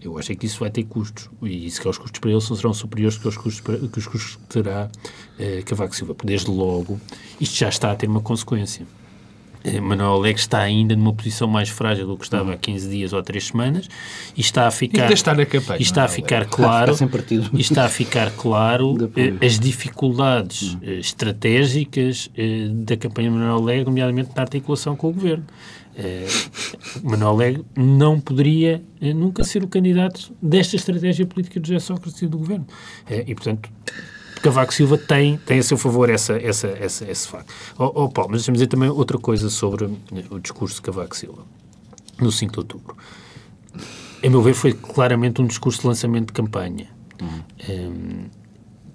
[0.00, 1.28] Eu acho que isso vai ter custos.
[1.42, 4.36] E se os custos para ele serão superiores que os custos, para, que os custos
[4.36, 4.88] que terá
[5.64, 6.16] Cavaco Silva.
[6.24, 7.00] Desde logo,
[7.40, 8.84] isto já está a ter uma consequência.
[9.64, 13.12] Eh, Manuel Alegre está ainda numa posição mais frágil do que estava há 15 dias
[13.12, 13.88] ou há 3 semanas
[14.36, 16.94] e está a ficar e está na campanha, e está a ficar claro
[17.52, 20.78] e está a ficar claro eh, as dificuldades hum.
[20.82, 22.30] estratégicas
[22.84, 25.44] da campanha de Manuel Alegre, nomeadamente na articulação com o governo.
[27.02, 28.82] Manuel Alegre não poderia
[29.14, 32.66] nunca ser o candidato desta estratégia política de José Sócrates e do governo.
[33.10, 33.68] e, portanto,
[34.42, 37.54] Cavaco Silva tem, tem a seu favor essa, essa, essa, esse facto.
[37.78, 39.84] Oh, oh Paulo, mas deixa-me dizer também outra coisa sobre
[40.30, 41.42] o discurso de Cavaco Silva,
[42.20, 42.96] no 5 de outubro.
[44.24, 46.88] A meu ver, foi claramente um discurso de lançamento de campanha.
[47.20, 47.42] Uhum.
[47.68, 48.24] Um,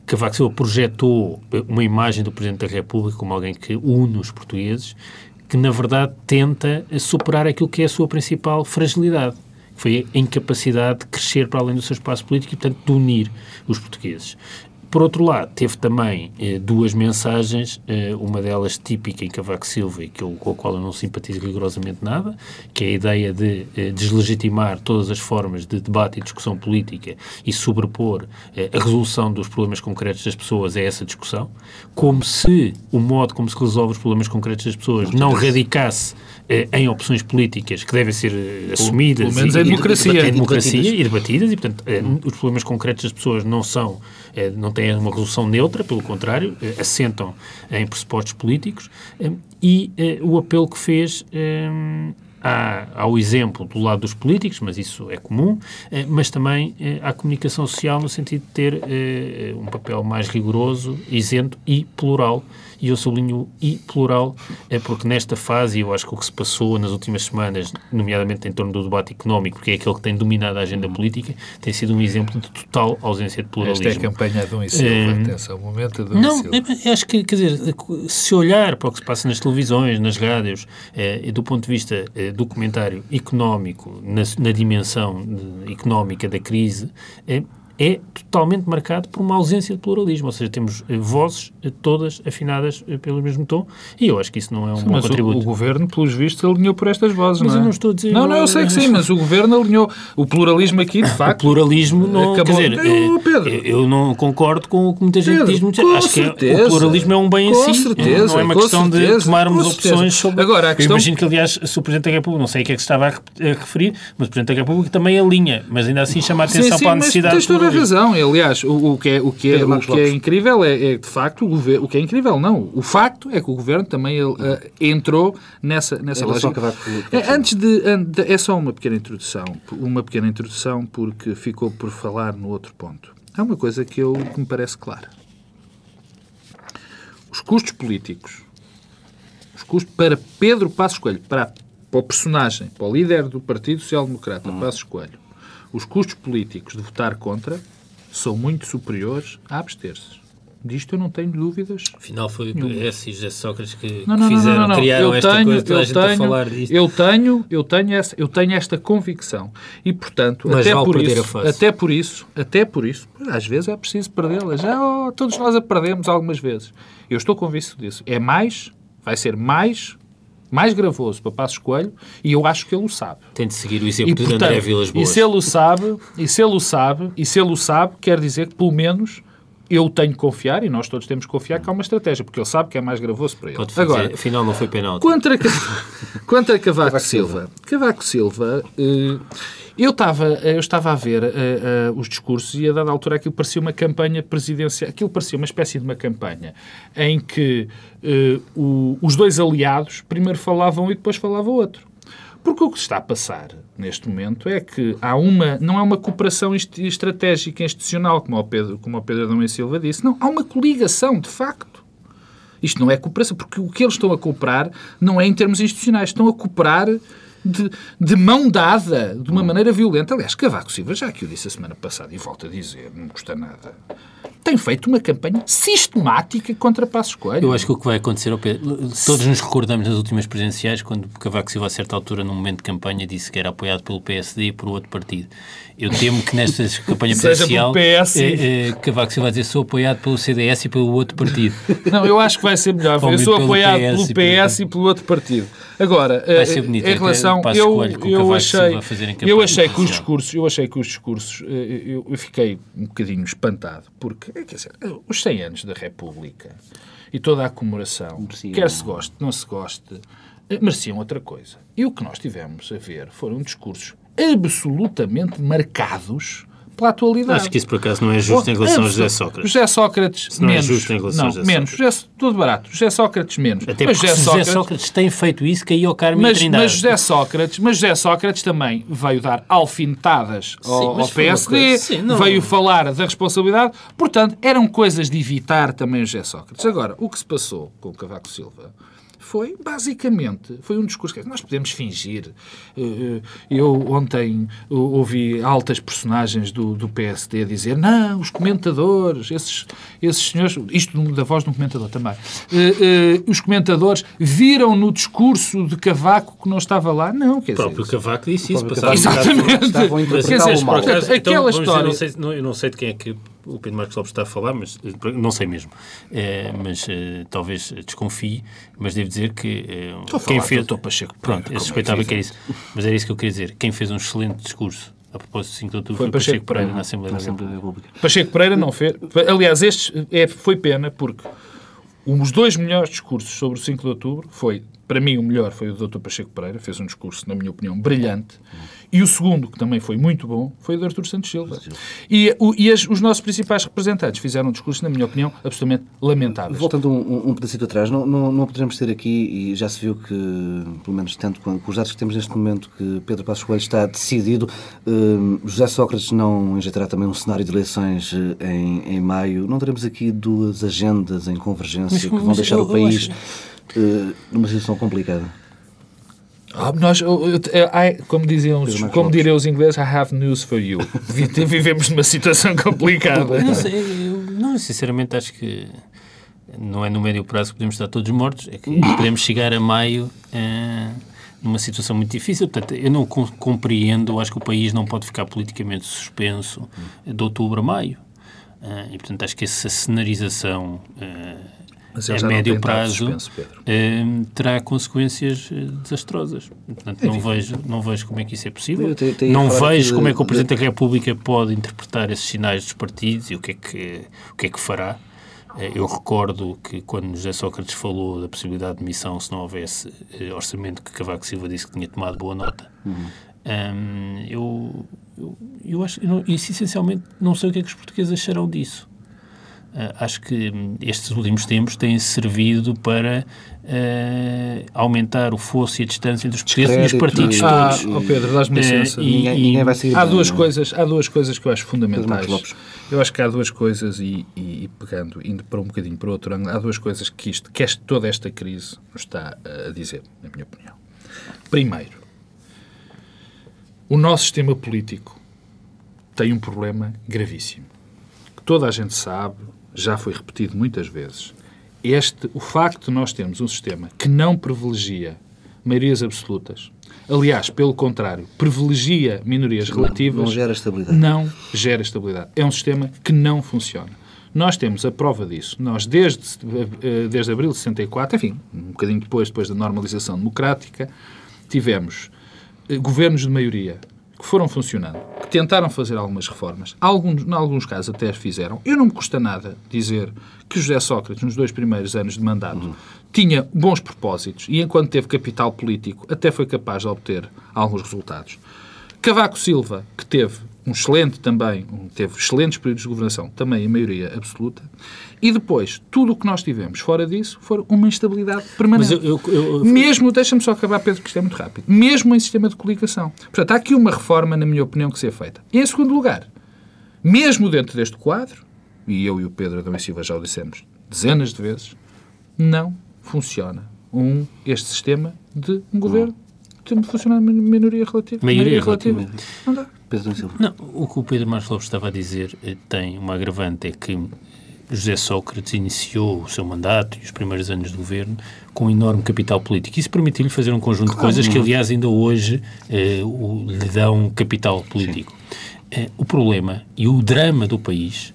[0.05, 4.95] Cavaco Silva projetou uma imagem do Presidente da República como alguém que une os portugueses,
[5.47, 9.35] que na verdade tenta superar aquilo que é a sua principal fragilidade,
[9.75, 12.91] que foi a incapacidade de crescer para além do seu espaço político e, portanto, de
[12.91, 13.31] unir
[13.67, 14.37] os portugueses.
[14.89, 20.03] Por outro lado, teve também eh, duas mensagens, eh, uma delas típica em Cavaco Silva
[20.03, 22.37] e que eu, com a qual eu não simpatizo rigorosamente nada,
[22.73, 27.15] que é a ideia de eh, deslegitimar todas as formas de debate e discussão política
[27.45, 31.49] e sobrepor eh, a resolução dos problemas concretos das pessoas a essa discussão,
[31.93, 36.15] como se o modo como se resolve os problemas concretos das pessoas não radicasse
[36.49, 40.31] eh, em opções políticas que devem ser eh, assumidas pelo menos e, em democracia, em
[40.31, 41.83] democracia e debatidas e, portanto,
[42.23, 46.55] os problemas concretos das pessoas não são é, não têm uma resolução neutra, pelo contrário,
[46.61, 47.33] é, assentam
[47.71, 51.25] em pressupostos políticos, é, e o apelo que fez
[52.41, 55.59] há, ao exemplo do lado dos políticos, mas isso é comum,
[56.07, 58.81] mas também à comunicação social no sentido de ter
[59.55, 62.43] um papel mais rigoroso, isento e plural
[62.81, 64.35] e eu sublinho e plural,
[64.69, 68.47] é porque nesta fase, eu acho que o que se passou nas últimas semanas, nomeadamente
[68.47, 71.73] em torno do debate económico, que é aquele que tem dominado a agenda política, tem
[71.73, 73.87] sido um exemplo de total ausência de pluralismo.
[73.87, 76.43] Esta é a campanha de um e Silva, é, atenção, o momento de um Não,
[76.85, 77.75] é, acho que, quer dizer,
[78.07, 81.69] se olhar para o que se passa nas televisões, nas rádios, é, do ponto de
[81.69, 85.25] vista documentário económico, na, na dimensão
[85.69, 86.91] económica da crise,
[87.27, 87.43] é,
[87.79, 92.21] é totalmente marcado por uma ausência de pluralismo, ou seja, temos eh, vozes eh, todas
[92.25, 93.67] afinadas eh, pelo mesmo tom,
[93.99, 95.37] e eu acho que isso não é um sim, bom mas contributo.
[95.37, 97.61] O, o, governo, pelos vistos, alinhou por estas vozes, mas não é?
[97.61, 98.11] eu não estou a dizer...
[98.11, 99.91] Não, não, eu sei que sim, mas o governo alinhou.
[100.15, 101.41] O pluralismo aqui, de facto...
[101.41, 102.33] O pluralismo não...
[102.33, 102.57] Acabou...
[102.57, 105.79] Quer dizer, eu, Pedro, eu não concordo com o que muita gente Pedro, diz.
[105.79, 107.73] Acho certeza, que é, o pluralismo é um bem si.
[107.75, 110.41] Certeza, não é uma questão certeza, de tomarmos opções sobre...
[110.41, 110.95] Agora, a questão...
[110.95, 112.81] Eu imagino que, aliás, se o Presidente da República, não sei o que é que
[112.81, 116.43] se estava a referir, mas o Presidente da República também alinha, mas ainda assim chama
[116.43, 117.66] a atenção sim, sim, para a necessidade...
[117.67, 118.13] Toda a razão.
[118.13, 121.07] Aliás, o, o que é, o que é, o que é incrível é, é, de
[121.07, 122.69] facto, o, governo, o que é incrível, não.
[122.73, 124.37] O facto é que o governo também uh,
[124.79, 126.73] entrou nessa, nessa lógica.
[127.11, 127.81] É, antes de,
[128.27, 129.45] É só uma pequena introdução.
[129.71, 133.13] Uma pequena introdução, porque ficou por falar no outro ponto.
[133.35, 135.09] Há uma coisa que, eu, que me parece clara.
[137.31, 138.41] Os custos políticos,
[139.55, 141.53] os custos para Pedro Passos Coelho, para,
[141.91, 144.59] para o personagem, para o líder do Partido Social Democrata, hum.
[144.59, 145.19] Passos Coelho,
[145.71, 147.59] os custos políticos de votar contra
[148.11, 150.27] são muito superiores a abster-se.
[150.63, 151.83] Disto eu não tenho dúvidas.
[151.95, 155.13] Afinal, foi esse e José Sócrates que, não, não, que fizeram, não, não, criaram eu
[155.13, 156.71] esta tenho, coisa, toda a gente tenho, falar disto.
[156.71, 159.51] Eu tenho, eu tenho, essa, eu tenho esta convicção.
[159.85, 163.69] E, portanto, Mas até vale por, isso, até por isso, até por isso, às vezes
[163.69, 164.57] é preciso perdê-la.
[164.57, 166.73] Já oh, todos nós a perdemos algumas vezes.
[167.09, 168.03] Eu estou convicto disso.
[168.05, 168.71] É mais,
[169.03, 169.95] vai ser mais
[170.49, 173.21] mais gravoso para Passos Coelho e eu acho que ele o sabe.
[173.33, 175.09] Tem de seguir o exemplo e, portanto, de André Vilas Boas.
[175.09, 177.95] E se ele o sabe, e se ele o sabe, e se ele o sabe,
[177.99, 179.21] quer dizer que pelo menos
[179.69, 182.39] eu tenho que confiar, e nós todos temos que confiar que há uma estratégia, porque
[182.39, 183.57] ele sabe que é mais gravoso para ele.
[183.57, 184.99] Pode fazer, Agora, afinal não foi penal.
[184.99, 185.37] Contra,
[186.25, 187.49] contra Cavaco Silva.
[187.65, 189.19] Cavaco Silva, uh,
[189.77, 191.27] eu estava, eu estava a ver uh,
[191.97, 195.79] os discursos e a dada altura aquilo parecia uma campanha presidencial, aquilo parecia uma espécie
[195.79, 196.53] de uma campanha
[196.95, 197.67] em que
[198.55, 201.87] o, os dois aliados primeiro falavam e depois falava outro.
[202.43, 205.97] Porque o que está a passar neste momento é que há uma, não há uma
[205.97, 210.27] cooperação estratégica institucional, como o Pedro, como o Pedro Adão e Silva disse, não, há
[210.27, 211.85] uma coligação, de facto.
[212.61, 215.59] Isto não é cooperação, porque o que eles estão a cooperar não é em termos
[215.59, 216.87] institucionais, estão a cooperar
[217.47, 220.13] de, de mão dada, de uma maneira violenta.
[220.13, 223.07] Aliás, Cavaco Silva, já que o disse a semana passada e volto a dizer, não
[223.07, 223.73] custa nada,
[224.43, 227.47] tem feito uma campanha sistemática contra Passos Coelho.
[227.47, 230.81] Eu acho que o que vai acontecer, ao Pedro, todos nos recordamos nas últimas presidenciais,
[230.81, 233.99] quando Cavaco Silva, a certa altura, num momento de campanha, disse que era apoiado pelo
[234.01, 235.27] PSD e por outro partido.
[235.77, 240.17] Eu temo que nesta campanha presidencial, eh, eh, Cavaco Silva vai dizer sou apoiado pelo
[240.17, 241.53] CDS e pelo outro partido.
[241.91, 243.01] Não, eu acho que vai ser melhor.
[243.03, 245.47] Eu Ou sou pelo apoiado PS pelo e pelo- PS e pelo outro partido.
[245.79, 248.79] Agora, Vai eh, ser bonito, em é, relação, eu, eu achei,
[249.21, 252.85] eu achei que os discursos, eu achei que os discursos, eh, eu, eu fiquei um
[252.85, 254.71] bocadinho espantado, porque, eh, quer dizer,
[255.07, 256.55] os 100 anos da República
[257.13, 258.53] e toda a comemoração, Mereciam.
[258.53, 260.01] quer se goste, não se goste,
[260.49, 261.57] eh, mereciam outra coisa.
[261.75, 267.39] E o que nós tivemos a ver foram discursos absolutamente marcados pela atualidade.
[267.41, 269.51] Acho que isso, por acaso, não é justo em relação a José Absol- Sócrates.
[269.51, 270.65] José Sócrates, não é menos.
[270.65, 271.69] justo em relação não, a José menos.
[271.71, 272.69] José, tudo barato.
[272.71, 273.67] José Sócrates, menos.
[273.67, 276.63] Até mas porque se José Sócrates tem feito isso, caiu ao Carme e mas, Trindade.
[276.63, 282.01] mas José Sócrates, mas José Sócrates também veio dar alfinetadas ao, Sim, ao PSD, sim,
[282.01, 283.73] não- veio falar da responsabilidade.
[283.97, 286.65] Portanto, eram coisas de evitar também o José Sócrates.
[286.65, 288.71] Agora, o que se passou com o Cavaco Silva
[289.27, 292.31] foi, basicamente, foi um discurso que nós podemos fingir.
[292.77, 299.65] Eh, eh, Eu ontem ouvi altas personagens do, do PSD dizer não, os comentadores, esses,
[300.01, 302.13] esses senhores, isto da voz de um comentador também,
[302.53, 307.11] eh, os comentadores viram no discurso de Cavaco que não estava lá.
[307.11, 307.97] Não, quer O próprio dizer...
[307.97, 308.65] Cavaco disse isso.
[308.65, 309.65] próprio passado Cavaco bocado- Exatamente.
[309.65, 310.75] Estavam a Quer dizer, interpretá-lo mal.
[310.77, 313.15] aquela dizer, história- não sei, não- eu não sei de quem é que
[313.47, 315.71] o Pedro Marcos Lopes está a falar, mas eh, não sei mesmo.
[316.11, 318.43] Eh, mas eh, talvez desconfie,
[318.77, 320.65] mas devo dizer que eh, Estou a quem falar fez.
[320.65, 320.77] Dr.
[320.77, 322.37] Pacheco Pronto, é suspeitava que era evidente.
[322.49, 322.63] isso.
[322.75, 323.55] Mas era isso que eu queria dizer.
[323.57, 326.45] Quem fez um excelente discurso a propósito do 5 de outubro Foi foi, Pacheco Pacheco
[326.45, 327.89] Pereira Pereira, na Assembleia da República.
[328.01, 328.93] Pacheco Pereira não fez.
[329.27, 331.27] Aliás, este é, foi pena porque
[332.05, 335.69] os dois melhores discursos sobre o 5 de outubro foi, para mim, o melhor foi
[335.69, 335.99] o do Dr.
[335.99, 338.39] Pacheco Pereira, fez um discurso, na minha opinião, brilhante.
[338.89, 341.59] E o segundo, que também foi muito bom, foi o do Artur Santos Silva.
[342.09, 345.83] E, o- e as- os nossos principais representantes fizeram um discurso, na minha opinião, absolutamente
[346.01, 346.57] lamentáveis.
[346.57, 349.09] Voltando um, um, pedacito atrás, não, não, não poderemos ter aqui,
[349.51, 350.07] e já se viu que,
[350.85, 353.59] pelo menos tanto com, com os dados que temos neste momento, que Pedro Passos Coelho
[353.59, 354.47] está decidido.
[354.85, 354.91] eh,
[355.45, 359.47] José Sócrates não injetará também um cenário de eleições eh, em, em maio.
[359.47, 362.71] Não teremos aqui duas agendas em convergência Mas- que vão mas deixar eu- o eu
[362.71, 363.56] país acho-
[364.31, 365.23] numa situação complicada.
[366.53, 370.59] Ah, nós, eu- eu- I- como, diziam, como diriam os ingleses, I have news for
[370.59, 370.79] you.
[371.07, 373.39] Vi- Vivemos numa situação complicada.
[373.43, 373.73] Não sei,
[374.07, 375.67] eu não, sinceramente acho que
[376.57, 379.59] não é no médio prazo que podemos estar todos mortos, é que podemos chegar a
[379.59, 380.89] maio eh,
[381.43, 382.47] numa situação muito difícil.
[382.47, 386.67] Portanto, eu não com- compreendo, acho que o país não pode ficar politicamente suspenso
[387.05, 387.97] de outubro a maio.
[388.63, 391.35] Eh, e, portanto, acho que essa cenarização eh,
[391.97, 396.49] Mas a não médio prazo suspenso, eh, terá consequências eh, desastrosas.
[396.65, 398.95] Portanto, não vejo, não vejo como é que isso é possível.
[399.31, 402.63] Não vejo aqui como é de- que o Presidente da República pode interpretar esses sinais
[402.63, 404.97] dos partidos e o que é que, o que, é que fará.
[405.57, 409.91] Eh, Eu recordo que quando José Sócrates falou da possibilidade de missão se não houvesse
[410.35, 412.71] orçamento, que Cavaco Silva disse que tinha tomado boa nota.
[412.85, 414.85] Hum, eu,
[415.17, 418.11] eu, eu acho, eu não, isso essencialmente não sei o que é que os portugueses
[418.13, 418.87] acharão disso.
[419.79, 423.23] Ah, acho que estes últimos tempos têm servido para
[423.63, 427.85] ah, aumentar o fosso e a distância entre os e os partidos e- Ah, todos.
[427.95, 429.01] oh Pedro, dás-me Eh, licença.
[429.01, 430.37] e- ninguém, ninguém vai sair Há bem, duas, não é?
[430.37, 432.55] coisas, há duas coisas que eu acho fundamentais.
[432.91, 436.09] Eu acho que há duas coisas, e, e- e pegando, indo para um bocadinho para
[436.09, 439.37] outro ângulo, há duas coisas que, isto, que este- toda esta crise nos está
[439.67, 440.73] a dizer, na minha opinião.
[441.51, 441.99] Primeiro,
[443.89, 445.19] o nosso sistema político
[446.15, 447.65] tem um problema gravíssimo.
[448.35, 449.35] Que toda a gente sabe,
[449.77, 451.33] já foi repetido muitas vezes.
[451.83, 455.15] Este, o facto de nós termos um sistema que não privilegia
[455.63, 456.71] maiorias absolutas,
[457.09, 460.97] aliás, pelo contrário, privilegia minorias relativas, Não gera estabilidade.
[460.97, 462.29] não gera estabilidade.
[462.35, 463.91] É um sistema que não funciona.
[464.33, 465.55] Nós temos a prova disso.
[465.59, 466.21] Nós, desde,
[466.81, 470.89] eh, desde abril de 64, enfim, um bocadinho depois, depois da normalização democrática,
[471.47, 472.09] tivemos
[472.67, 473.79] eh, governos de maioria
[474.17, 478.61] que foram funcionando, que tentaram fazer algumas reformas, alguns, em alguns casos até as fizeram.
[478.65, 480.11] Eu não me custa nada dizer
[480.49, 482.75] que José Sócrates, nos dois primeiros anos de mandato,
[483.11, 488.39] tinha bons propósitos e, enquanto teve capital político, até foi capaz de obter alguns resultados.
[489.01, 493.67] Cavaco Silva, que teve um excelente também, um- teve excelentes períodos de governação, também em
[493.69, 494.61] maioria absoluta,
[495.21, 498.93] e depois, tudo o que nós tivemos fora disso foi uma instabilidade permanente.
[498.93, 502.19] Eu- eu- eu- Mesmo, deixa-me só acabar, Pedro, que isto é muito rápido, mesmo em
[502.19, 503.09] sistema de coligação.
[503.31, 505.41] Portanto, há aqui uma reforma, na minha opinião, que ser feita.
[505.51, 506.27] E em segundo lugar,
[507.03, 508.45] mesmo dentro deste quadro,
[508.85, 511.75] e eu e o Pedro Adão e Silva já o dissemos dezenas de vezes,
[512.37, 516.15] não funciona um, este sistema de um governo
[516.67, 518.25] tem de funcionar minoria relativa.
[518.25, 519.05] Maioria relativa.
[519.45, 519.65] Não dá.
[519.89, 520.33] Pedro Silva.
[520.37, 523.71] Não, o que o Pedro Marcos Lopes estava a dizer eh, tem uma agravante, é
[523.71, 523.97] que
[524.69, 528.17] José Sócrates iniciou o seu mandato e os primeiros anos do governo
[528.53, 529.79] com um enorme capital político.
[529.79, 534.09] Isso permitiu-lhe fazer um conjunto de coisas que, aliás, ainda hoje eh, o, lhe dão
[534.09, 535.15] capital político.
[535.71, 538.13] Eh, o problema e o drama do país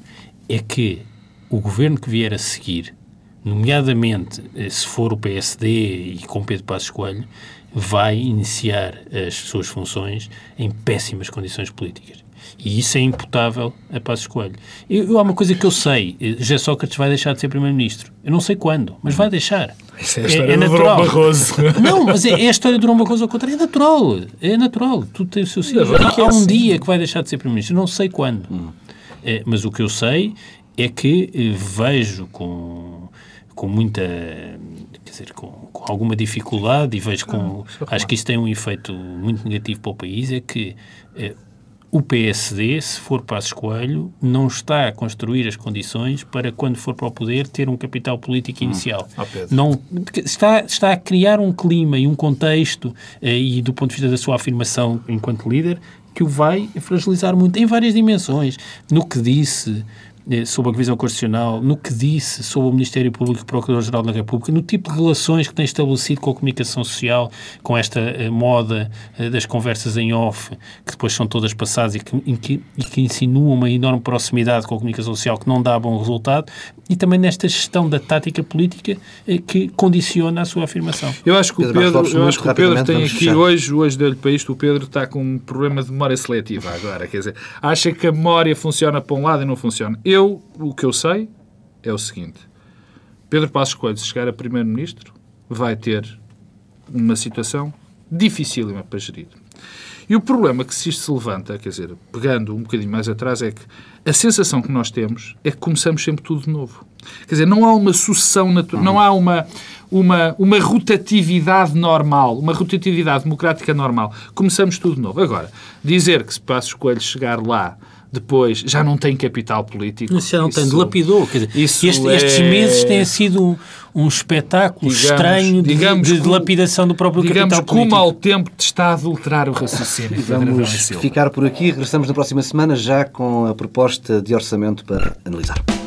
[0.48, 1.00] é que
[1.48, 2.94] o governo que vier a seguir,
[3.42, 7.26] nomeadamente eh, se for o PSD e com Pedro Passos Coelho,
[7.74, 12.22] vai iniciar as suas funções em péssimas condições políticas.
[12.58, 14.54] E isso é imputável a Passos Coelho.
[14.88, 17.48] Eu, eu, há uma coisa que eu sei, eh, José Sócrates vai deixar de ser
[17.48, 18.12] Primeiro-Ministro.
[18.22, 19.74] Eu não sei quando, mas vai deixar.
[19.98, 20.96] Isso é a história é, é do natural.
[20.96, 21.54] Durão Barroso.
[21.82, 23.54] Não, mas é, é, a história do Durão Barroso ao contrário.
[23.56, 24.20] É natural.
[24.40, 25.04] É natural.
[25.12, 25.96] Tudo tem o seu sentido.
[25.96, 26.46] Há, há um assim.
[26.46, 27.74] dia que vai deixar de ser Primeiro-Ministro.
[27.74, 28.46] Eu não sei quando.
[28.50, 28.70] Hum.
[29.24, 30.34] É, mas o que eu sei
[30.76, 33.08] é que eh, vejo com,
[33.54, 34.02] com muita
[35.12, 38.48] quer dizer, com, com alguma dificuldade e vejo com ah, acho que isso tem um
[38.48, 40.74] efeito muito negativo para o país é que
[41.14, 41.34] eh,
[41.90, 46.94] o PSD, se for Passos Coelho, não está a construir as condições para, quando for
[46.94, 48.68] para o poder, ter um capital político hum.
[48.68, 49.06] inicial.
[49.18, 49.78] Oh, não,
[50.24, 54.08] está, está a criar um clima e um contexto, eh, e do ponto de vista
[54.08, 55.78] da sua afirmação enquanto líder,
[56.14, 58.56] que o vai fragilizar muito em várias dimensões.
[58.90, 59.84] No que disse,
[60.46, 64.12] sobre a revisão constitucional, no que disse sobre o Ministério Público e o Procurador-Geral da
[64.12, 67.30] República, no tipo de relações que tem estabelecido com a comunicação social,
[67.62, 70.50] com esta uh, moda uh, das conversas em off,
[70.86, 74.74] que depois são todas passadas e que, que, e que insinuam uma enorme proximidade com
[74.74, 76.50] a comunicação social que não dá bom resultado,
[76.88, 78.96] e também nesta gestão da tática política
[79.46, 81.12] que condiciona a sua afirmação.
[81.24, 83.36] Eu acho que o Pedro, eu acho que o Pedro tem aqui fechar.
[83.36, 87.06] hoje, hoje dele para isto, o Pedro está com um problema de memória seletiva agora,
[87.06, 89.98] quer dizer, acha que a memória funciona para um lado e não funciona.
[90.12, 91.26] Eu, o que eu sei
[91.82, 92.38] é o seguinte:
[93.30, 95.14] Pedro Passos Coelho, se chegar a Primeiro-Ministro,
[95.48, 96.18] vai ter
[96.92, 97.72] uma situação
[98.10, 99.28] dificílima para gerir.
[100.10, 103.40] E o problema que se isto se levanta, quer dizer, pegando um bocadinho mais atrás,
[103.40, 103.62] é que
[104.04, 106.84] a sensação que nós temos é que começamos sempre tudo de novo.
[107.20, 109.46] Quer dizer, não há uma sucessão natural, não há uma,
[109.90, 114.12] uma, uma rotatividade normal, uma rotatividade democrática normal.
[114.34, 115.22] Começamos tudo de novo.
[115.22, 115.50] Agora,
[115.82, 117.78] dizer que se Passos Coelho chegar lá
[118.12, 120.14] depois já não tem capital político.
[120.14, 121.26] Isso já não isso, tem, dilapidou.
[121.26, 122.16] Quer dizer, este, é...
[122.16, 123.56] Estes meses têm sido um,
[123.94, 127.84] um espetáculo digamos, estranho de, digamos de, de dilapidação do próprio digamos capital político.
[127.84, 130.20] Digamos como ao tempo está a adulterar o raciocínio.
[130.20, 131.70] Vamos ficar por aqui.
[131.70, 135.81] Regressamos na próxima semana já com a proposta de orçamento para analisar.